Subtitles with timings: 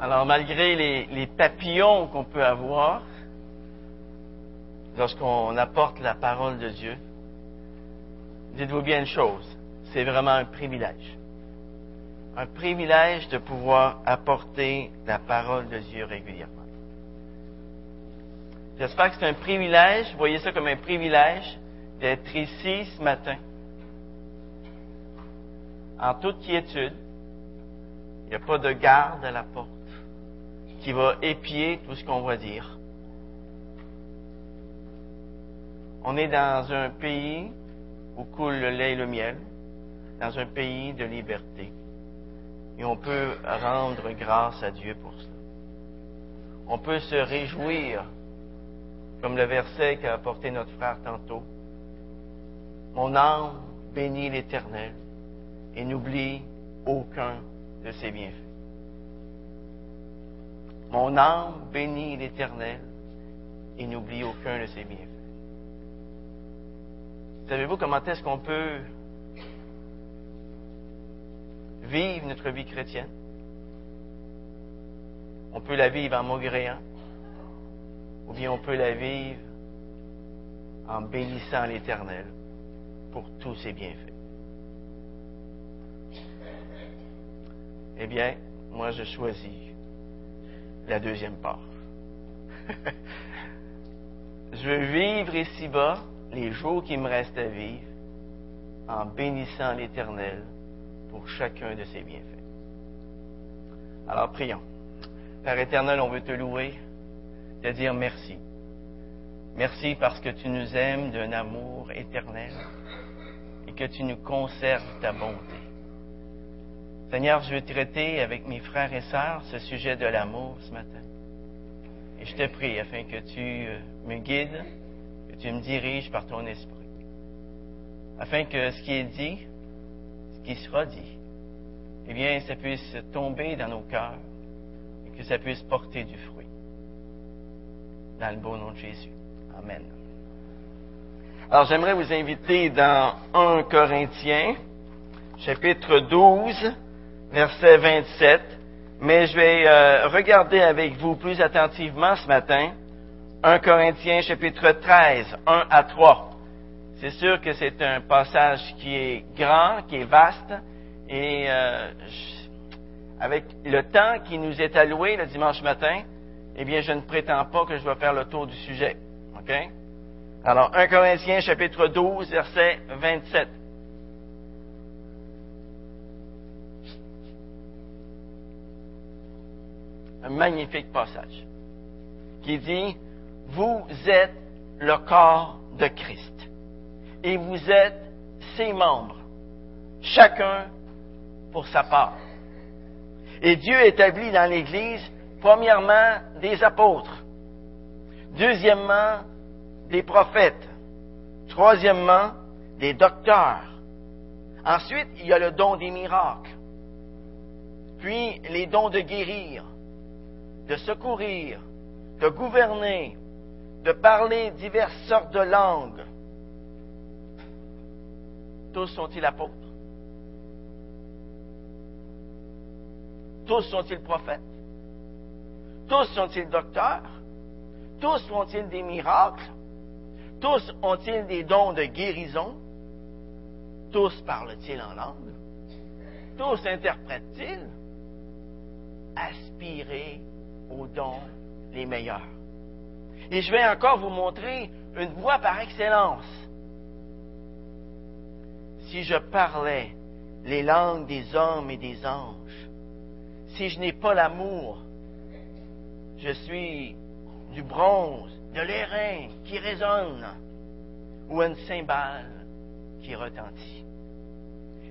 [0.00, 3.02] Alors, malgré les, papillons qu'on peut avoir
[4.96, 6.96] lorsqu'on apporte la parole de Dieu,
[8.54, 9.44] dites-vous bien une chose,
[9.92, 11.16] c'est vraiment un privilège.
[12.36, 16.54] Un privilège de pouvoir apporter la parole de Dieu régulièrement.
[18.78, 21.58] J'espère que c'est un privilège, voyez ça comme un privilège
[21.98, 23.36] d'être ici ce matin,
[26.00, 26.94] en toute quiétude.
[28.26, 29.68] Il n'y a pas de garde à la porte
[30.80, 32.78] qui va épier tout ce qu'on va dire.
[36.04, 37.50] On est dans un pays
[38.16, 39.36] où coule le lait et le miel,
[40.20, 41.72] dans un pays de liberté.
[42.78, 45.28] Et on peut rendre grâce à Dieu pour cela.
[46.68, 48.04] On peut se réjouir,
[49.20, 51.42] comme le verset qu'a apporté notre frère tantôt.
[52.94, 53.52] Mon âme
[53.94, 54.92] bénit l'Éternel
[55.78, 56.42] et n'oublie
[56.86, 57.36] aucun
[57.84, 58.34] de ses bienfaits.
[60.90, 62.80] Mon âme bénit l'Éternel
[63.78, 65.06] et n'oublie aucun de ses bienfaits.
[67.48, 68.80] Savez-vous comment est-ce qu'on peut
[71.84, 73.10] vivre notre vie chrétienne?
[75.52, 76.80] On peut la vivre en maugréant,
[78.26, 79.38] ou bien on peut la vivre
[80.88, 82.26] en bénissant l'Éternel
[83.12, 84.17] pour tous ses bienfaits.
[87.98, 88.34] Eh bien,
[88.70, 89.74] moi je choisis
[90.86, 91.60] la deuxième part.
[94.52, 95.98] Je veux vivre ici-bas
[96.32, 97.82] les jours qui me restent à vivre
[98.88, 100.42] en bénissant l'Éternel
[101.10, 102.24] pour chacun de ses bienfaits.
[104.08, 104.62] Alors prions.
[105.44, 106.74] Père éternel, on veut te louer,
[107.62, 108.38] te dire merci.
[109.56, 112.52] Merci parce que tu nous aimes d'un amour éternel
[113.66, 115.67] et que tu nous conserves ta bonté.
[117.10, 121.00] Seigneur, je veux traiter avec mes frères et sœurs ce sujet de l'amour ce matin.
[122.20, 124.62] Et je te prie afin que tu euh, me guides,
[125.30, 126.74] que tu me diriges par ton esprit.
[128.18, 129.38] Afin que ce qui est dit,
[130.34, 131.18] ce qui sera dit,
[132.08, 134.18] eh bien, ça puisse tomber dans nos cœurs
[135.06, 136.46] et que ça puisse porter du fruit.
[138.20, 139.12] Dans le beau nom de Jésus.
[139.56, 139.82] Amen.
[141.50, 144.56] Alors, j'aimerais vous inviter dans 1 Corinthiens,
[145.38, 146.74] chapitre 12,
[147.30, 148.40] verset 27,
[149.00, 152.72] mais je vais euh, regarder avec vous plus attentivement ce matin
[153.42, 156.30] 1 Corinthiens chapitre 13, 1 à 3.
[157.00, 160.52] C'est sûr que c'est un passage qui est grand, qui est vaste,
[161.08, 161.90] et euh,
[163.20, 166.02] avec le temps qui nous est alloué le dimanche matin,
[166.56, 168.96] eh bien, je ne prétends pas que je vais faire le tour du sujet.
[169.38, 169.52] OK?
[170.44, 173.48] Alors, 1 Corinthiens chapitre 12, verset 27.
[180.28, 181.44] Magnifique passage
[182.42, 182.96] qui dit,
[183.48, 184.34] vous êtes
[184.78, 186.48] le corps de Christ
[187.22, 188.00] et vous êtes
[188.56, 189.16] ses membres,
[190.00, 190.66] chacun
[191.52, 192.16] pour sa part.
[193.42, 195.02] Et Dieu établit dans l'Église,
[195.40, 197.24] premièrement, des apôtres,
[198.36, 199.20] deuxièmement,
[199.90, 200.68] des prophètes,
[201.48, 202.32] troisièmement,
[202.78, 203.64] des docteurs.
[204.64, 206.50] Ensuite, il y a le don des miracles,
[207.98, 209.64] puis les dons de guérir,
[210.68, 211.60] de secourir,
[212.20, 213.16] de gouverner,
[213.84, 216.04] de parler diverses sortes de langues.
[218.74, 219.52] Tous sont-ils apôtres?
[223.46, 224.40] Tous sont-ils prophètes?
[225.88, 227.10] Tous sont-ils docteurs?
[227.98, 229.50] Tous font-ils des miracles?
[230.38, 232.56] Tous ont-ils des dons de guérison?
[233.90, 235.32] Tous parlent-ils en langue?
[236.36, 237.66] Tous interprètent-ils?
[239.16, 240.20] Aspirez
[240.70, 241.20] aux dons
[241.72, 242.26] les meilleurs.
[243.30, 246.24] Et je vais encore vous montrer une voie par excellence.
[248.86, 249.90] Si je parlais
[250.44, 252.68] les langues des hommes et des anges,
[253.56, 254.78] si je n'ai pas l'amour,
[256.18, 256.96] je suis
[257.52, 260.26] du bronze, de l'airain qui résonne,
[261.28, 262.46] ou une cymbale
[263.02, 263.84] qui retentit.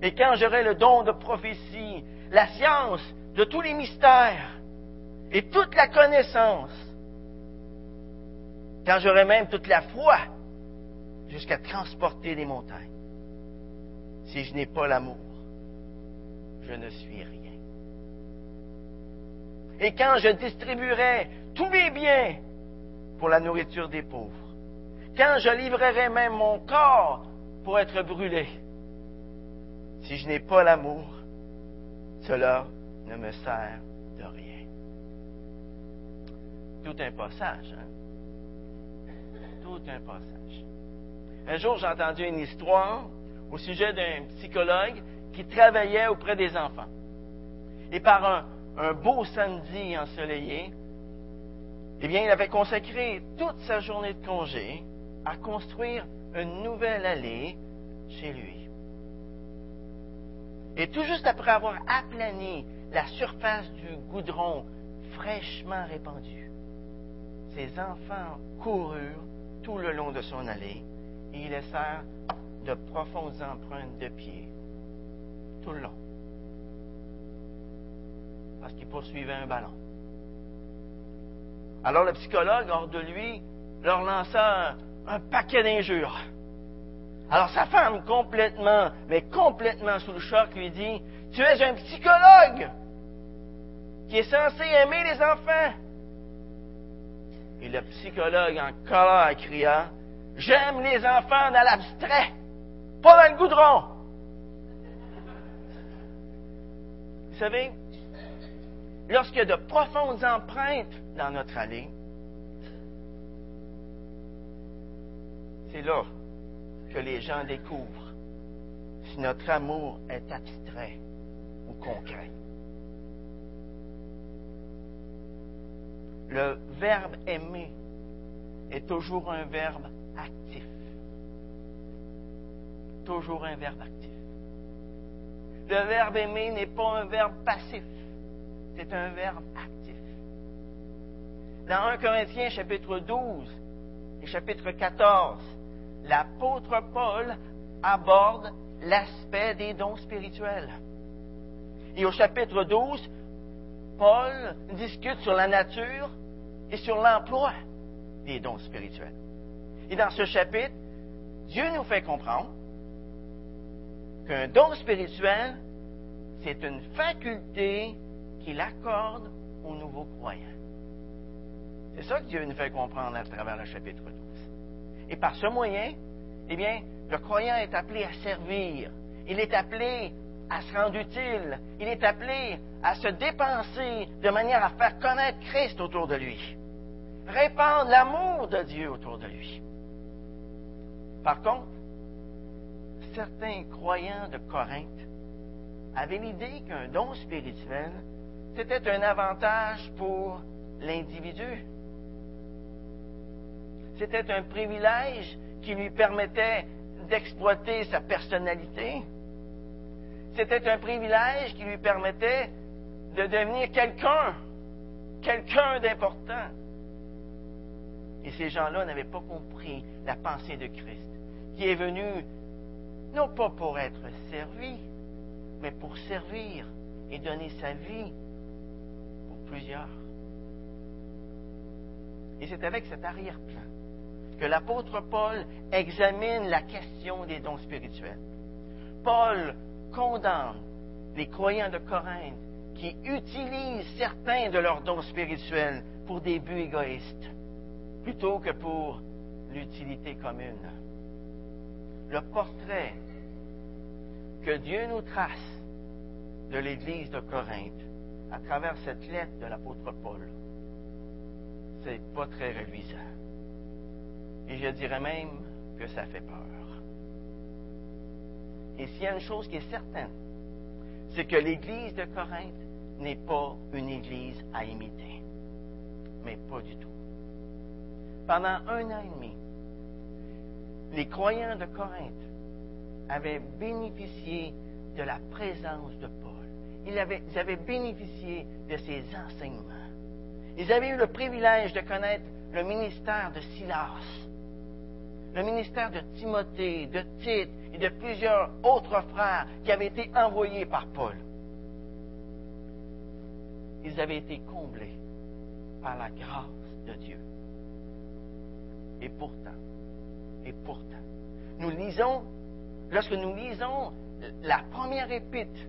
[0.02, 3.02] Et quand j'aurai le don de prophétie, la science
[3.36, 4.60] de tous les mystères,
[5.32, 6.72] et toute la connaissance,
[8.86, 10.18] quand j'aurai même toute la foi
[11.28, 12.92] jusqu'à transporter les montagnes,
[14.26, 15.18] si je n'ai pas l'amour,
[16.62, 17.38] je ne suis rien.
[19.80, 22.36] Et quand je distribuerai tous mes biens
[23.20, 24.32] pour la nourriture des pauvres,
[25.16, 27.26] quand je livrerai même mon corps
[27.64, 28.48] pour être brûlé,
[30.04, 31.04] Si je n'ai pas l'amour,
[32.22, 32.66] cela
[33.08, 33.82] ne me sert
[34.18, 34.57] de rien.
[36.88, 37.86] Tout un passage, hein?
[39.62, 40.64] Tout un passage.
[41.46, 43.10] Un jour, j'ai entendu une histoire
[43.52, 45.04] au sujet d'un psychologue
[45.34, 46.88] qui travaillait auprès des enfants.
[47.92, 48.46] Et par un,
[48.78, 50.72] un beau samedi ensoleillé,
[52.00, 54.82] eh bien, il avait consacré toute sa journée de congé
[55.26, 56.06] à construire
[56.36, 57.58] une nouvelle allée
[58.08, 58.70] chez lui.
[60.78, 64.64] Et tout juste après avoir aplani la surface du goudron
[65.16, 66.50] fraîchement répandu,
[67.58, 69.24] ses enfants coururent
[69.64, 70.84] tout le long de son allée
[71.34, 72.04] et y laissèrent
[72.64, 74.48] de profondes empreintes de pieds
[75.64, 75.98] tout le long.
[78.62, 79.74] Parce qu'il poursuivait un ballon.
[81.84, 83.42] Alors le psychologue, hors de lui,
[83.82, 84.76] leur lança
[85.08, 86.16] un, paquet d'injures.
[87.32, 91.02] Alors sa femme, complètement, mais complètement sous le choc, lui dit,
[91.32, 92.70] Tu es un psychologue
[94.10, 95.87] qui est censé aimer les enfants.
[97.62, 99.90] Et le psychologue, en colère, cria,
[100.38, 102.32] J'aime les enfants dans l'abstrait,
[103.02, 103.84] pas dans le goudron.
[107.32, 107.72] Vous savez,
[109.10, 111.90] lorsqu'il y a de profondes empreintes dans notre allée,
[115.72, 116.04] c'est là
[116.94, 118.14] que les gens découvrent
[119.06, 121.00] si notre amour est abstrait
[121.68, 122.30] ou concret.
[126.30, 127.72] Le verbe aimer
[128.72, 129.88] est toujours un verbe
[130.18, 130.66] actif.
[133.06, 134.12] Toujours un verbe actif.
[135.70, 137.84] Le verbe aimer n'est pas un verbe passif,
[138.76, 139.96] c'est un verbe actif.
[141.68, 143.62] Dans 1 Corinthiens chapitre 12
[144.22, 145.42] et chapitre 14,
[146.06, 147.36] l'apôtre Paul
[147.84, 150.70] aborde l'aspect des dons spirituels.
[151.98, 153.10] Et au chapitre 12,
[153.98, 156.10] Paul discute sur la nature
[156.72, 157.54] et sur l'emploi
[158.26, 159.14] des dons spirituels.
[159.90, 160.74] Et dans ce chapitre,
[161.48, 162.52] Dieu nous fait comprendre
[164.28, 165.56] qu'un don spirituel,
[166.44, 167.96] c'est une faculté
[168.42, 169.32] qu'il accorde
[169.64, 170.44] aux nouveaux croyants.
[171.96, 174.14] C'est ça que Dieu nous fait comprendre à travers le chapitre 12.
[175.10, 175.94] Et par ce moyen,
[176.50, 178.92] eh bien, le croyant est appelé à servir.
[179.28, 180.12] Il est appelé
[180.50, 181.60] à se rendre utile.
[181.80, 186.58] Il est appelé à se dépenser de manière à faire connaître Christ autour de lui.
[187.28, 189.62] Répandre l'amour de Dieu autour de lui.
[191.24, 191.68] Par contre,
[193.14, 194.88] certains croyants de Corinthe
[195.96, 197.92] avaient l'idée qu'un don spirituel,
[198.56, 200.42] c'était un avantage pour
[200.80, 201.66] l'individu.
[203.98, 206.66] C'était un privilège qui lui permettait
[207.10, 209.04] d'exploiter sa personnalité.
[210.38, 212.52] C'était un privilège qui lui permettait
[213.16, 214.36] de devenir quelqu'un,
[215.24, 216.52] quelqu'un d'important.
[218.24, 221.10] Et ces gens-là n'avaient pas compris la pensée de Christ,
[221.56, 222.24] qui est venu
[223.16, 224.00] non pas pour être
[224.30, 224.78] servi,
[225.60, 226.68] mais pour servir
[227.10, 228.14] et donner sa vie
[229.28, 229.90] pour plusieurs.
[232.42, 233.62] Et c'est avec cet arrière-plan
[234.40, 238.20] que l'apôtre Paul examine la question des dons spirituels.
[239.04, 239.56] Paul
[239.98, 240.54] condamne
[241.16, 242.38] les croyants de Corinthe
[242.76, 247.32] qui utilisent certains de leurs dons spirituels pour des buts égoïstes,
[248.04, 249.02] plutôt que pour
[249.52, 250.70] l'utilité commune.
[252.10, 252.94] Le portrait
[254.46, 255.62] que Dieu nous trace
[256.52, 257.84] de l'Église de Corinthe
[258.32, 260.22] à travers cette lettre de l'apôtre Paul,
[261.84, 263.10] c'est pas très reluisant.
[264.48, 265.40] Et je dirais même
[265.80, 266.67] que ça fait peur.
[268.78, 270.10] Et s'il y a une chose qui est certaine,
[271.16, 272.54] c'est que l'Église de Corinthe
[273.00, 275.22] n'est pas une Église à imiter.
[276.24, 276.88] Mais pas du tout.
[278.28, 279.34] Pendant un an et demi,
[280.94, 282.12] les croyants de Corinthe
[283.10, 284.54] avaient bénéficié
[284.98, 286.28] de la présence de Paul.
[286.86, 286.98] Ils
[287.38, 289.64] avaient, bénéficié de ses enseignements.
[290.58, 294.28] Ils avaient eu le privilège de connaître le ministère de Silas
[295.38, 300.66] le ministère de Timothée, de Tite et de plusieurs autres frères qui avaient été envoyés
[300.66, 301.16] par Paul.
[303.86, 304.98] Ils avaient été comblés
[305.84, 306.48] par la grâce
[306.88, 307.20] de Dieu.
[309.00, 309.60] Et pourtant,
[310.44, 311.04] et pourtant,
[311.60, 312.24] nous lisons,
[312.90, 313.94] lorsque nous lisons
[314.42, 315.62] la première épître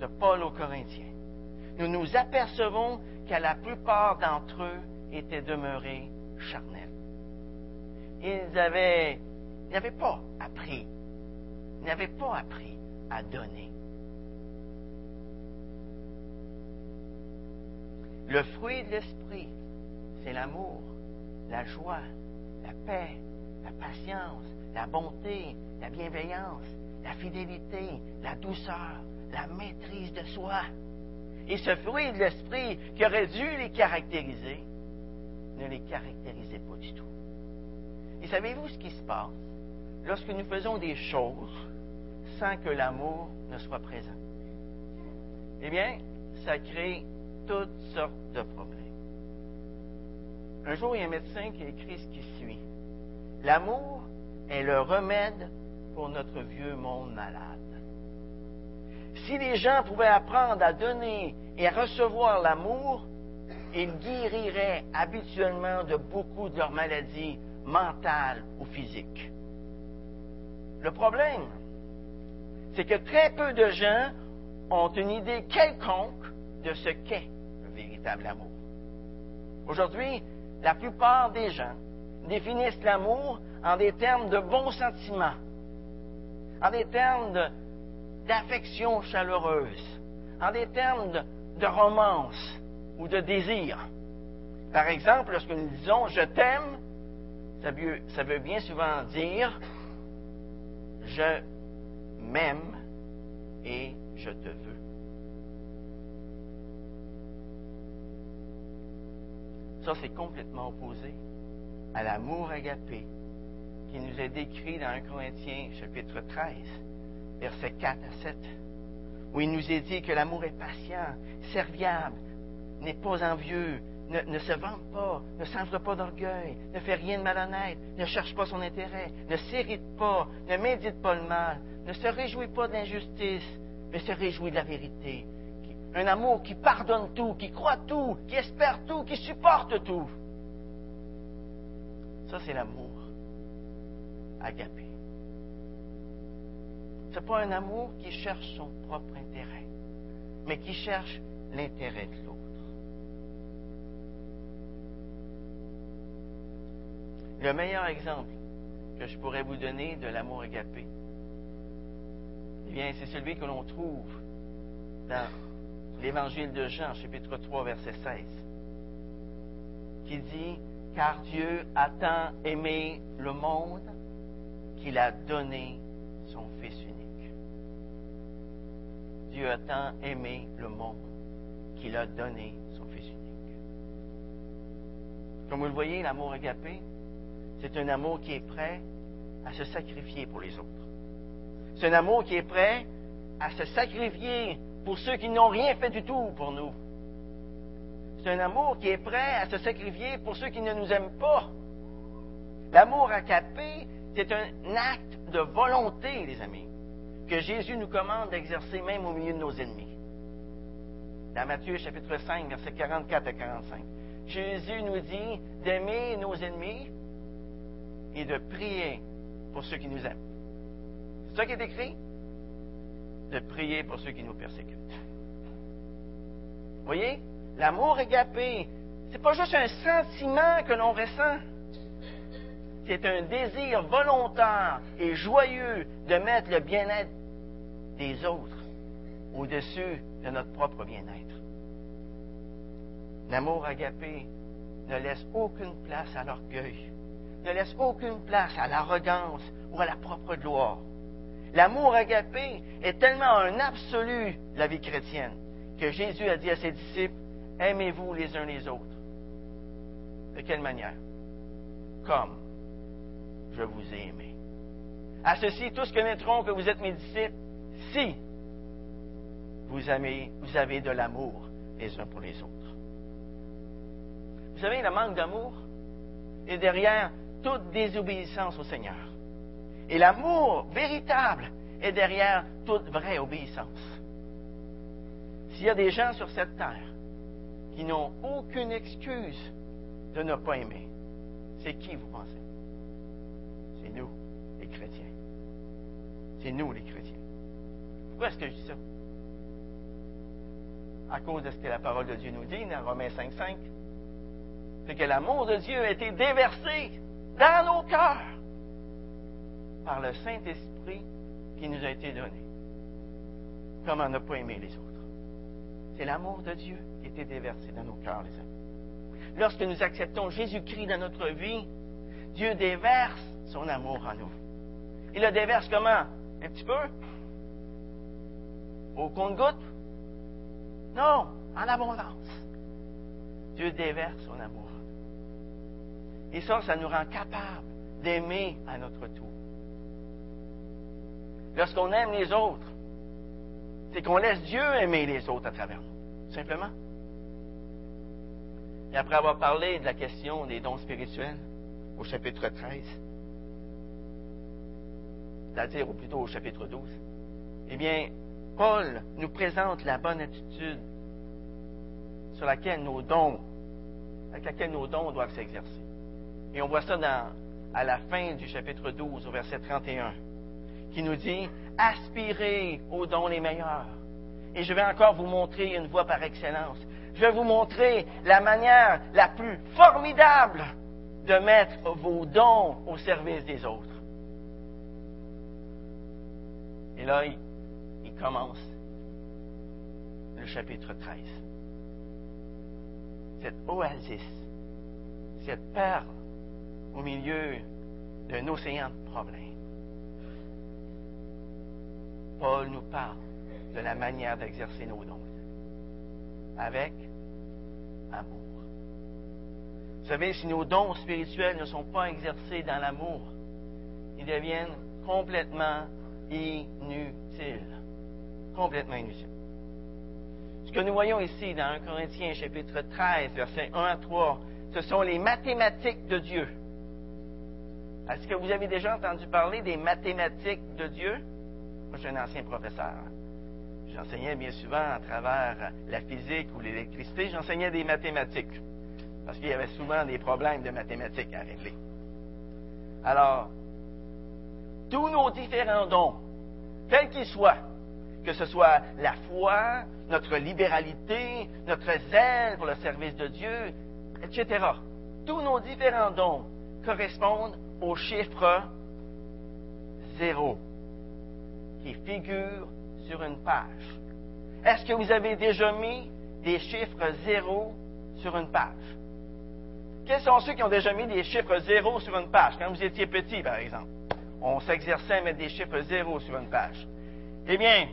[0.00, 1.12] de Paul aux Corinthiens,
[1.78, 4.80] nous nous apercevons qu'à la plupart d'entre eux
[5.12, 7.01] étaient demeurés charnels
[8.22, 9.18] ils avaient,
[9.70, 10.86] n'avaient pas appris,
[11.84, 12.78] n'avaient pas appris
[13.10, 13.70] à donner.
[18.28, 19.48] Le fruit de l'esprit,
[20.22, 20.80] c'est l'amour,
[21.50, 22.00] la joie,
[22.62, 23.16] la paix,
[23.64, 26.64] la patience, la bonté, la bienveillance,
[27.02, 29.02] la fidélité, la douceur,
[29.32, 30.62] la maîtrise de soi.
[31.48, 34.62] Et ce fruit de l'esprit qui aurait dû les caractériser,
[35.58, 37.04] ne les caractérisait pas du tout.
[38.22, 39.30] Et savez-vous ce qui se passe?
[40.04, 41.68] Lorsque nous faisons des choses
[42.38, 44.10] sans que l'amour ne soit présent?
[45.60, 45.98] Eh bien,
[46.44, 47.04] ça crée
[47.46, 48.78] toutes sortes de problèmes.
[50.66, 52.58] Un jour, il y a un médecin qui écrit ce qui suit.
[53.42, 54.02] L'amour
[54.48, 55.50] est le remède
[55.94, 57.58] pour notre vieux monde malade.
[59.26, 63.06] Si les gens pouvaient apprendre à donner et à recevoir l'amour,
[63.74, 69.30] ils guériraient habituellement de beaucoup de leurs maladies mentales ou physiques.
[70.80, 71.46] Le problème,
[72.74, 74.10] c'est que très peu de gens
[74.70, 76.26] ont une idée quelconque
[76.64, 77.28] de ce qu'est
[77.64, 78.50] le véritable amour.
[79.68, 80.22] Aujourd'hui,
[80.62, 81.74] la plupart des gens
[82.28, 85.34] définissent l'amour en des termes de bons sentiments,
[86.62, 87.32] en des termes
[88.26, 90.00] d'affection chaleureuse,
[90.40, 91.12] en des termes
[91.58, 92.58] de, romance
[92.98, 93.78] ou de désir.
[94.72, 96.78] Par exemple, lorsque nous disons je t'aime,
[97.62, 99.58] ça veut bien souvent dire
[101.04, 101.42] je
[102.20, 102.76] m'aime
[103.64, 104.82] et je te veux.
[109.84, 111.12] Ça, c'est complètement opposé
[111.94, 113.04] à l'amour agapé
[113.90, 116.54] qui nous est décrit dans 1 Corinthiens chapitre 13,
[117.40, 118.36] versets 4 à 7,
[119.34, 121.16] où il nous est dit que l'amour est patient,
[121.52, 122.16] serviable,
[122.80, 123.80] n'est pas envieux,
[124.20, 128.34] ne, se vante pas, ne s'enfre pas d'orgueil, ne fait rien de malhonnête, ne cherche
[128.34, 132.68] pas son intérêt, ne s'irrite pas, ne médite pas le mal, ne se réjouit pas
[132.68, 133.58] de l'injustice,
[133.90, 135.26] mais se réjouit de la vérité,
[135.94, 140.08] un amour qui pardonne tout, qui croit tout, qui espère tout, qui supporte tout.
[142.28, 142.90] Ça, c'est l'amour
[144.40, 144.86] agapé.
[147.10, 149.66] Ce n'est pas un amour qui cherche son propre intérêt,
[150.46, 151.20] mais qui cherche
[151.52, 152.31] l'intérêt de l'autre.
[157.42, 158.30] Le meilleur exemple
[159.00, 160.86] que je pourrais vous donner de l'amour agapé,
[162.68, 164.06] eh bien, c'est celui que l'on trouve
[165.08, 165.26] dans
[166.00, 168.24] l'évangile de Jean, chapitre 3, verset 16,
[170.06, 170.56] qui dit,
[170.94, 173.90] Car Dieu a tant aimé le monde
[174.76, 175.80] qu'il a donné
[176.28, 177.32] son Fils unique.
[179.32, 181.08] Dieu a tant aimé le monde
[181.74, 183.56] qu'il a donné son Fils unique.
[185.50, 186.80] Comme vous le voyez, l'amour agapé,
[187.62, 188.80] c'est un amour qui est prêt
[189.46, 190.68] à se sacrifier pour les autres.
[191.76, 192.84] C'est un amour qui est prêt
[193.38, 196.72] à se sacrifier pour ceux qui n'ont rien fait du tout pour nous.
[198.18, 201.16] C'est un amour qui est prêt à se sacrifier pour ceux qui ne nous aiment
[201.20, 201.50] pas.
[202.72, 206.66] L'amour acapé, c'est un acte de volonté, les amis,
[207.28, 209.96] que Jésus nous commande d'exercer même au milieu de nos ennemis.
[211.34, 213.80] Dans Matthieu chapitre 5, versets 44 à 45,
[214.26, 216.90] Jésus nous dit d'aimer nos ennemis
[218.14, 219.00] et de prier
[219.52, 220.16] pour ceux qui nous aiment.
[221.30, 221.96] C'est ça qui est écrit?
[223.32, 224.76] de prier pour ceux qui nous persécutent.
[226.84, 227.20] Voyez,
[227.56, 228.68] l'amour égapé,
[229.10, 231.38] c'est pas juste un sentiment que l'on ressent.
[232.86, 237.10] C'est un désir volontaire et joyeux de mettre le bien-être
[237.96, 238.56] des autres
[239.34, 241.36] au-dessus de notre propre bien-être.
[243.30, 244.26] L'amour agapé
[244.88, 246.92] ne laisse aucune place à l'orgueil,
[247.44, 250.78] ne laisse aucune place à l'arrogance ou à la propre gloire.
[251.54, 255.32] L'amour agapé est tellement un absolu de la vie chrétienne
[255.78, 257.14] que Jésus a dit à ses disciples,
[257.58, 258.84] aimez-vous les uns les autres.
[260.36, 260.94] De quelle manière?
[262.06, 262.38] Comme
[263.52, 264.34] je vous ai aimé.
[265.24, 267.34] À ceci, tous connaîtront que vous êtes mes disciples
[267.92, 268.16] si
[269.68, 272.76] vous, avez de l'amour les uns pour les autres.
[274.54, 275.52] Vous savez, le manque d'amour
[276.46, 277.10] est derrière
[277.42, 278.96] toute désobéissance au Seigneur.
[279.88, 284.00] Et l'amour véritable est derrière toute vraie obéissance.
[285.50, 286.80] S'il y a des gens sur cette terre
[287.74, 289.52] qui n'ont aucune excuse
[290.14, 290.88] de ne pas aimer,
[291.58, 292.40] c'est qui vous pensez?
[293.82, 294.08] C'est nous,
[294.60, 295.10] les chrétiens.
[296.42, 297.18] C'est nous, les chrétiens.
[298.10, 298.74] Pourquoi est-ce que je dis ça?
[301.10, 303.56] À cause de ce que la parole de Dieu nous dit dans Romains 5.5.
[304.86, 307.00] C'est que l'amour de Dieu a été déversé
[307.38, 308.22] dans nos cœurs
[309.84, 311.02] par le Saint-Esprit
[311.58, 312.42] qui nous a été donné.
[313.86, 314.92] comment ne pas aimer les autres.
[315.96, 319.36] C'est l'amour de Dieu qui était déversé dans nos cœurs, les amis.
[319.36, 321.66] Lorsque nous acceptons Jésus-Christ dans notre vie,
[322.34, 324.30] Dieu déverse son amour en nous.
[325.14, 326.06] Il le déverse comment?
[326.42, 326.72] Un petit peu?
[328.96, 329.62] Au compte-goutte?
[330.94, 332.28] Non, en abondance.
[333.56, 334.71] Dieu déverse son amour.
[336.32, 337.66] Et ça, ça nous rend capables
[338.02, 339.28] d'aimer à notre tour.
[341.56, 342.66] Lorsqu'on aime les autres,
[343.92, 346.70] c'est qu'on laisse Dieu aimer les autres à travers nous, simplement.
[348.92, 351.36] Et après avoir parlé de la question des dons spirituels
[351.98, 352.82] au chapitre 13,
[355.52, 356.80] c'est-à-dire ou plutôt au chapitre 12,
[357.68, 358.08] eh bien,
[358.56, 360.80] Paul nous présente la bonne attitude
[362.34, 363.38] sur laquelle nos dons,
[364.32, 365.81] avec laquelle nos dons doivent s'exercer.
[366.54, 366.98] Et on voit ça
[367.74, 370.12] à la fin du chapitre 12, au verset 31
[370.92, 373.86] qui nous dit aspirez aux dons les meilleurs.
[374.54, 376.78] Et je vais encore vous montrer une voie par excellence.
[377.14, 380.64] Je vais vous montrer la manière la plus formidable
[381.26, 383.88] de mettre vos dons au service des autres.
[386.98, 388.60] Et là, il commence
[390.36, 391.18] le chapitre 13.
[393.40, 394.20] Cette oasis,
[395.44, 396.06] cette perle
[396.94, 397.56] au milieu
[398.28, 399.38] d'un océan de problèmes.
[402.40, 403.16] Paul nous parle
[403.74, 405.20] de la manière d'exercer nos dons
[406.58, 406.92] avec
[408.12, 408.38] amour.
[410.02, 413.20] Vous savez, si nos dons spirituels ne sont pas exercés dans l'amour,
[414.18, 414.74] ils deviennent
[415.06, 415.86] complètement
[416.30, 417.60] inutiles.
[418.54, 419.28] Complètement inutiles.
[420.66, 424.40] Ce que nous voyons ici dans 1 Corinthiens chapitre 13, versets 1 à 3,
[424.74, 426.48] ce sont les mathématiques de Dieu.
[428.14, 431.12] Est-ce que vous avez déjà entendu parler des mathématiques de Dieu?
[431.88, 432.92] Moi, je suis un ancien professeur.
[433.94, 438.60] J'enseignais bien souvent à travers la physique ou l'électricité, j'enseignais des mathématiques.
[439.24, 441.72] Parce qu'il y avait souvent des problèmes de mathématiques à régler.
[443.04, 443.48] Alors,
[444.90, 446.14] tous nos différents dons,
[446.90, 447.58] quels qu'ils soient,
[448.24, 453.72] que ce soit la foi, notre libéralité, notre zèle pour le service de Dieu,
[454.22, 454.64] etc.
[455.26, 456.44] Tous nos différents dons
[456.84, 458.62] correspondent au chiffre
[460.18, 460.56] zéro
[461.82, 462.68] qui figure
[463.08, 463.98] sur une page.
[464.64, 466.08] Est-ce que vous avez déjà mis
[466.44, 467.74] des chiffres zéro
[468.18, 468.68] sur une page?
[470.06, 472.82] Quels sont ceux qui ont déjà mis des chiffres zéro sur une page, quand vous
[472.82, 473.88] étiez petit, par exemple?
[474.40, 476.86] On s'exerçait à mettre des chiffres zéro sur une page.
[477.48, 477.88] Eh bien,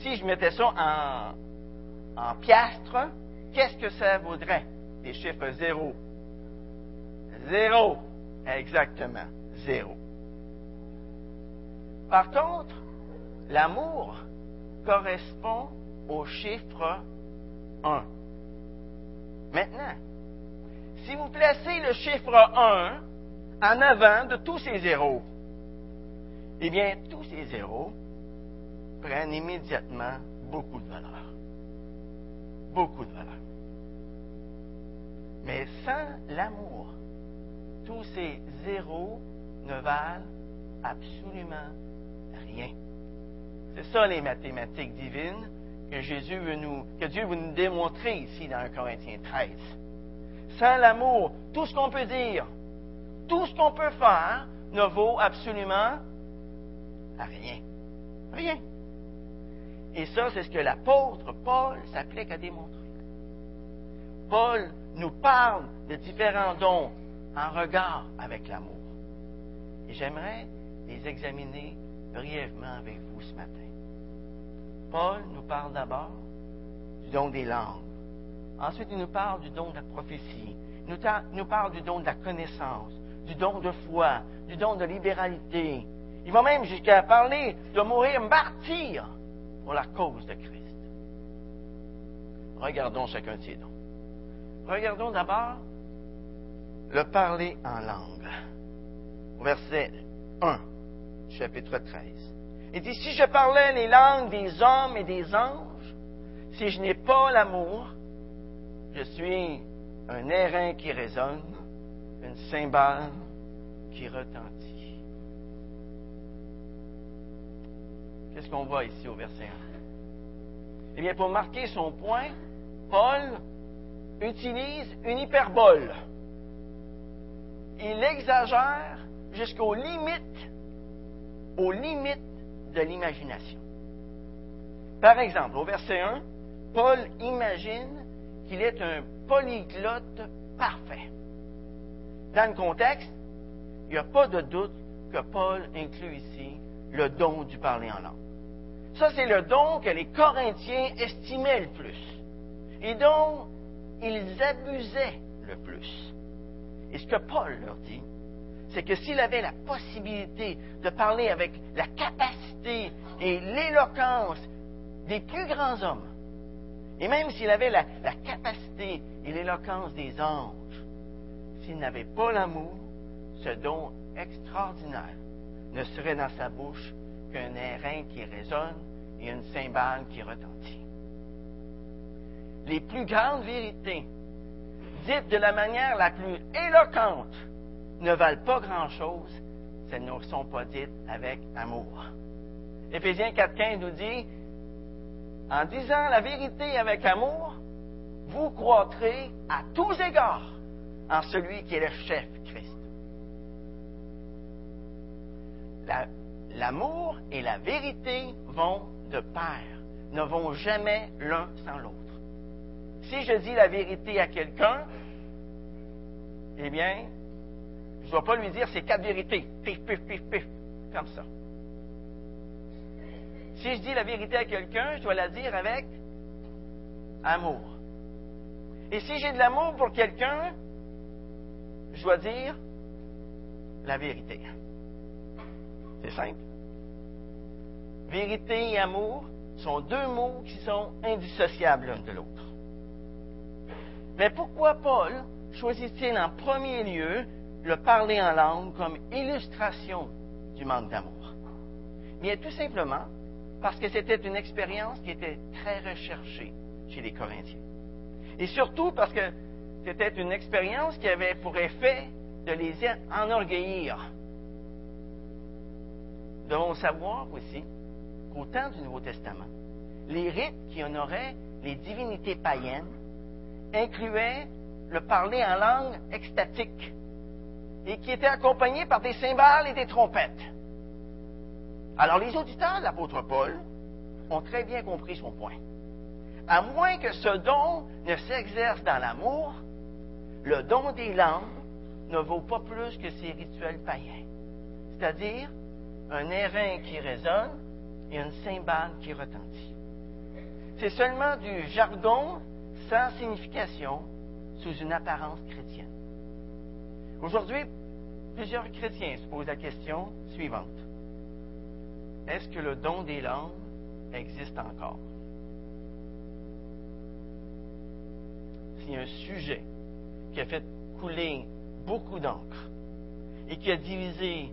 [0.00, 3.08] si je mettais ça en, en piastres,
[3.52, 4.64] qu'est-ce que ça vaudrait,
[5.02, 5.92] des chiffres zéro?
[7.48, 7.98] Zéro.
[8.46, 9.26] Exactement.
[9.66, 9.96] Zéro.
[12.10, 12.74] Par contre,
[13.50, 14.16] L'amour
[14.84, 15.68] correspond
[16.08, 17.00] au chiffre
[17.82, 18.04] 1.
[19.52, 19.94] Maintenant,
[21.04, 23.00] si vous placez le chiffre 1
[23.62, 25.22] en avant de tous ces zéros,
[26.60, 27.92] eh bien, tous ces zéros
[29.02, 30.18] prennent immédiatement
[30.50, 31.24] beaucoup de valeur.
[32.72, 33.32] Beaucoup de valeur.
[35.44, 36.86] Mais sans l'amour,
[37.84, 39.20] tous ces zéros
[39.64, 40.24] ne valent
[40.82, 41.70] absolument
[42.46, 42.68] rien.
[43.74, 45.48] C'est ça les mathématiques divines
[45.90, 46.56] que Jésus veut
[47.00, 49.50] que Dieu veut nous démontrer ici dans 1 Corinthiens 13.
[50.58, 52.46] Sans l'amour, tout ce qu'on peut dire,
[53.28, 55.98] tout ce qu'on peut faire ne vaut absolument
[57.18, 57.58] rien.
[58.32, 58.58] Rien.
[59.94, 62.80] Et ça, c'est ce que l'apôtre Paul s'applique à démontrer.
[64.28, 66.90] Paul nous parle de différents dons
[67.36, 68.70] en regard avec l'amour.
[69.88, 70.46] Et j'aimerais
[70.86, 71.76] les examiner
[72.12, 73.50] brièvement avec vous ce matin.
[74.90, 76.12] Paul nous parle d'abord
[77.02, 77.82] du don des langues.
[78.60, 80.56] Ensuite, il nous parle du don de la prophétie.
[80.86, 80.98] Il
[81.32, 82.92] nous, parle du don de la connaissance,
[83.26, 85.86] du don de foi, du don de libéralité.
[86.26, 89.08] Il va même jusqu'à parler de mourir martyr
[89.64, 90.50] pour la cause de Christ.
[92.58, 93.66] Regardons chacun de ces dons.
[94.68, 95.56] Regardons d'abord
[96.90, 98.28] le parler en langue.
[99.40, 99.92] Verset
[100.40, 100.58] 1,
[101.30, 102.02] chapitre 13.
[102.74, 105.94] Il dit, si je parlais les langues des hommes et des anges,
[106.52, 107.88] si je n'ai pas l'amour,
[108.92, 109.60] je suis
[110.08, 111.42] un airain qui résonne,
[112.22, 113.10] une cymbale
[113.92, 114.98] qui retentit.
[118.34, 119.46] Qu'est-ce qu'on voit ici au verset 1?
[120.96, 122.30] Eh bien, pour marquer son point,
[122.90, 123.38] Paul
[124.20, 125.92] utilise une hyperbole.
[127.86, 128.96] Il exagère
[129.32, 130.48] jusqu'aux limites,
[131.58, 132.18] aux limites
[132.74, 133.58] de l'imagination.
[135.02, 136.22] Par exemple, au verset 1,
[136.72, 138.06] Paul imagine
[138.48, 140.22] qu'il est un polyglotte
[140.56, 141.10] parfait.
[142.34, 143.12] Dans le contexte,
[143.88, 144.72] il n'y a pas de doute
[145.12, 146.52] que Paul inclut ici
[146.90, 148.94] le don du parler en langue.
[148.94, 152.20] Ça, c'est le don que les Corinthiens estimaient le plus
[152.80, 153.46] et dont
[154.02, 156.13] ils abusaient le plus.
[156.94, 158.00] Et ce que Paul leur dit,
[158.68, 164.38] c'est que s'il avait la possibilité de parler avec la capacité et l'éloquence
[165.08, 166.06] des plus grands hommes,
[167.00, 167.84] et même s'il avait la,
[168.24, 170.84] capacité et l'éloquence des anges,
[171.62, 172.78] s'il n'avait pas l'amour,
[173.42, 175.16] ce don extraordinaire
[175.72, 176.94] ne serait dans sa bouche
[177.32, 178.76] qu'un airain qui résonne
[179.20, 180.80] et une cymbale qui retentit.
[182.66, 184.06] Les plus grandes vérités,
[185.04, 187.34] dites de la manière la plus éloquente,
[188.00, 189.42] ne valent pas grand-chose
[189.88, 192.04] si elles ne sont pas dites avec amour.
[192.92, 194.26] Éphésiens 4.15 nous dit,
[195.50, 197.54] en disant la vérité avec amour,
[198.28, 200.50] vous croîtrez à tous égards
[201.10, 202.76] en celui qui est le chef, Christ.
[206.54, 209.62] L'amour et la vérité vont de pair,
[210.12, 212.03] ne vont jamais l'un sans l'autre.
[213.08, 214.84] Si je dis la vérité à quelqu'un,
[216.58, 217.06] eh bien,
[218.02, 220.46] je ne dois pas lui dire ces quatre vérités, pif, pif, pif, pif,
[220.92, 221.24] comme ça.
[223.56, 225.86] Si je dis la vérité à quelqu'un, je dois la dire avec
[227.22, 227.60] amour.
[228.92, 230.52] Et si j'ai de l'amour pour quelqu'un,
[231.94, 232.54] je dois dire
[233.84, 234.40] la vérité.
[236.02, 236.40] C'est simple.
[238.08, 239.24] Vérité et amour
[239.56, 242.53] sont deux mots qui sont indissociables l'un de l'autre.
[244.16, 245.12] Mais pourquoi Paul
[245.52, 247.24] choisit-il en premier lieu
[247.62, 250.08] le parler en langue comme illustration
[250.56, 251.34] du manque d'amour?
[252.20, 253.06] Bien, tout simplement
[253.60, 256.52] parce que c'était une expérience qui était très recherchée
[256.88, 257.58] chez les Corinthiens.
[258.38, 259.32] Et surtout parce que
[259.84, 262.08] c'était une expérience qui avait pour effet
[262.46, 262.74] de les
[263.10, 263.96] enorgueillir.
[266.42, 267.64] Nous devons savoir aussi
[268.32, 269.46] qu'au temps du Nouveau Testament,
[270.08, 272.90] les rites qui honoraient les divinités païennes
[273.74, 274.46] incluaient
[274.90, 276.92] le parler en langue extatique
[277.86, 280.30] et qui était accompagné par des cymbales et des trompettes.
[281.98, 283.58] Alors les auditeurs de l'apôtre Paul
[284.30, 285.54] ont très bien compris son point.
[286.46, 289.54] À moins que ce don ne s'exerce dans l'amour,
[290.44, 291.42] le don des langues
[292.10, 294.24] ne vaut pas plus que ces rituels païens,
[294.92, 295.48] c'est-à-dire
[296.10, 297.58] un airain qui résonne
[298.10, 299.74] et une cymbale qui retentit.
[300.78, 302.40] C'est seulement du jargon
[302.88, 304.02] sans signification
[304.58, 305.90] sous une apparence chrétienne.
[307.22, 307.64] Aujourd'hui,
[308.34, 310.66] plusieurs chrétiens se posent la question suivante.
[312.26, 313.52] Est-ce que le don des langues
[314.12, 314.98] existe encore?
[318.80, 319.62] C'est un sujet
[320.32, 320.62] qui a fait
[321.00, 321.46] couler
[321.86, 322.70] beaucoup d'encre
[323.48, 324.50] et qui a divisé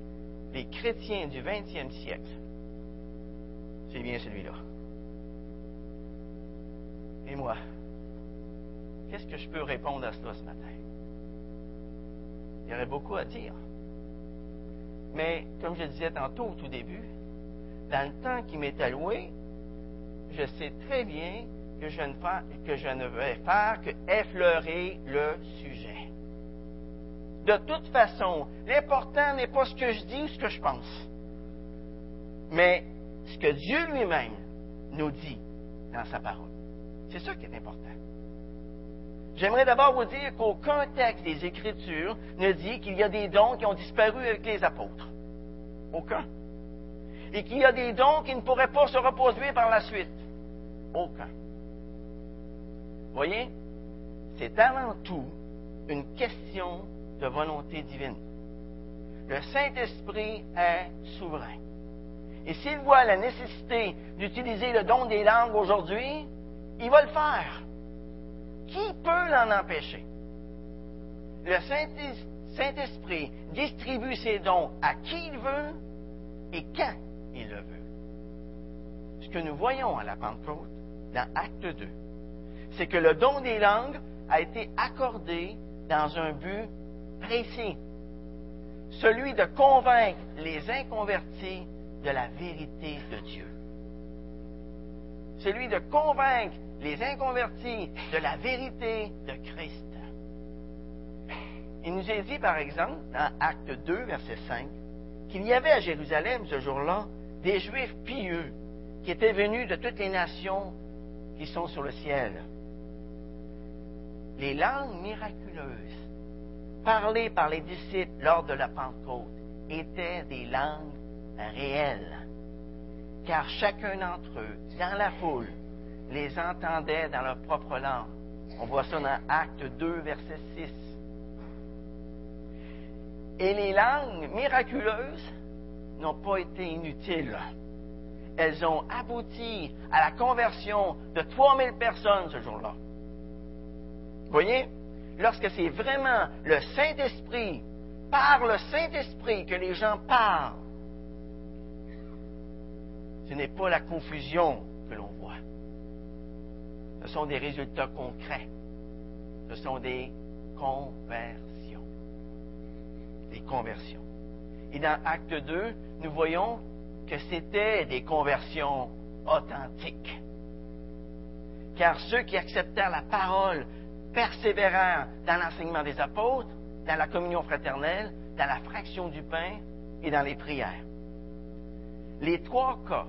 [0.53, 2.29] les chrétiens du 20e siècle,
[3.91, 4.53] c'est bien celui-là.
[7.27, 7.55] Et moi,
[9.11, 10.69] qu'est-ce que je peux répondre à cela ce matin?
[12.65, 13.53] Il y aurait beaucoup à dire.
[15.13, 17.03] Mais, comme je disais tantôt au tout début,
[17.91, 19.29] dans le temps qui m'est alloué,
[20.31, 21.43] je sais très bien
[21.81, 22.01] que je
[22.87, 26.09] ne, vais faire que effleurer le sujet.
[27.45, 31.09] De toute façon, l'important n'est pas ce que je dis ou ce que je pense,
[32.51, 32.85] mais
[33.25, 34.35] ce que Dieu lui-même
[34.91, 35.39] nous dit
[35.91, 36.51] dans sa parole.
[37.09, 37.81] C'est ça qui est important.
[39.35, 43.57] J'aimerais d'abord vous dire qu'aucun texte des Écritures ne dit qu'il y a des dons
[43.57, 45.07] qui ont disparu avec les apôtres.
[45.93, 46.25] Aucun.
[47.33, 50.09] Et qu'il y a des dons qui ne pourraient pas se reproduire par la suite.
[50.93, 51.29] Aucun.
[53.13, 53.49] Voyez,
[54.37, 55.25] c'est avant tout
[55.87, 56.85] une question
[57.19, 58.15] de volonté divine.
[59.27, 61.57] Le Saint-Esprit est souverain.
[62.45, 66.25] Et s'il voit la nécessité d'utiliser le don des langues aujourd'hui,
[66.79, 67.61] il va le faire.
[68.71, 70.05] Qui peut l'en empêcher?
[71.43, 71.59] Le
[72.55, 75.73] Saint-Esprit distribue ses dons à qui il veut
[76.53, 76.93] et quand
[77.33, 79.21] il le veut.
[79.21, 80.69] Ce que nous voyons à la Pentecôte,
[81.13, 81.87] dans Acte 2,
[82.77, 85.57] c'est que le don des langues a été accordé
[85.89, 86.69] dans un but
[87.19, 87.75] précis,
[89.01, 91.67] celui de convaincre les inconvertis
[92.03, 93.45] de la vérité de Dieu.
[95.43, 99.85] Celui de convaincre les inconvertis de la vérité de Christ.
[101.83, 104.67] Il nous est dit, par exemple, dans Acte 2, verset 5,
[105.29, 107.05] qu'il y avait à Jérusalem ce jour-là
[107.41, 108.53] des Juifs pieux
[109.03, 110.73] qui était venu de toutes les nations
[111.37, 112.43] qui sont sur le ciel.
[114.37, 116.09] Les langues miraculeuses
[116.83, 119.25] parlées par les disciples lors de la Pentecôte
[119.69, 120.93] étaient des langues
[121.37, 122.27] réelles,
[123.31, 125.47] car chacun d'entre eux, dans la foule,
[126.09, 128.09] les entendait dans leur propre langue.
[128.59, 130.69] On voit ça dans Acte 2, verset 6.
[133.39, 135.23] Et les langues miraculeuses
[136.01, 137.37] n'ont pas été inutiles.
[138.37, 142.73] Elles ont abouti à la conversion de 3000 personnes ce jour-là.
[144.29, 144.67] Voyez,
[145.19, 147.63] lorsque c'est vraiment le Saint-Esprit,
[148.11, 150.55] par le Saint-Esprit que les gens parlent,
[153.31, 155.37] ce n'est pas la confusion que l'on voit.
[157.01, 158.49] Ce sont des résultats concrets.
[159.49, 160.11] Ce sont des
[160.57, 161.85] conversions.
[163.31, 164.03] Des conversions.
[164.73, 166.59] Et dans Acte 2, nous voyons
[167.07, 168.89] que c'était des conversions
[169.25, 170.21] authentiques.
[171.77, 173.65] Car ceux qui acceptèrent la parole
[174.13, 176.49] persévérèrent dans l'enseignement des apôtres,
[176.85, 179.59] dans la communion fraternelle, dans la fraction du pain
[180.03, 180.83] et dans les prières.
[182.19, 183.07] Les trois cas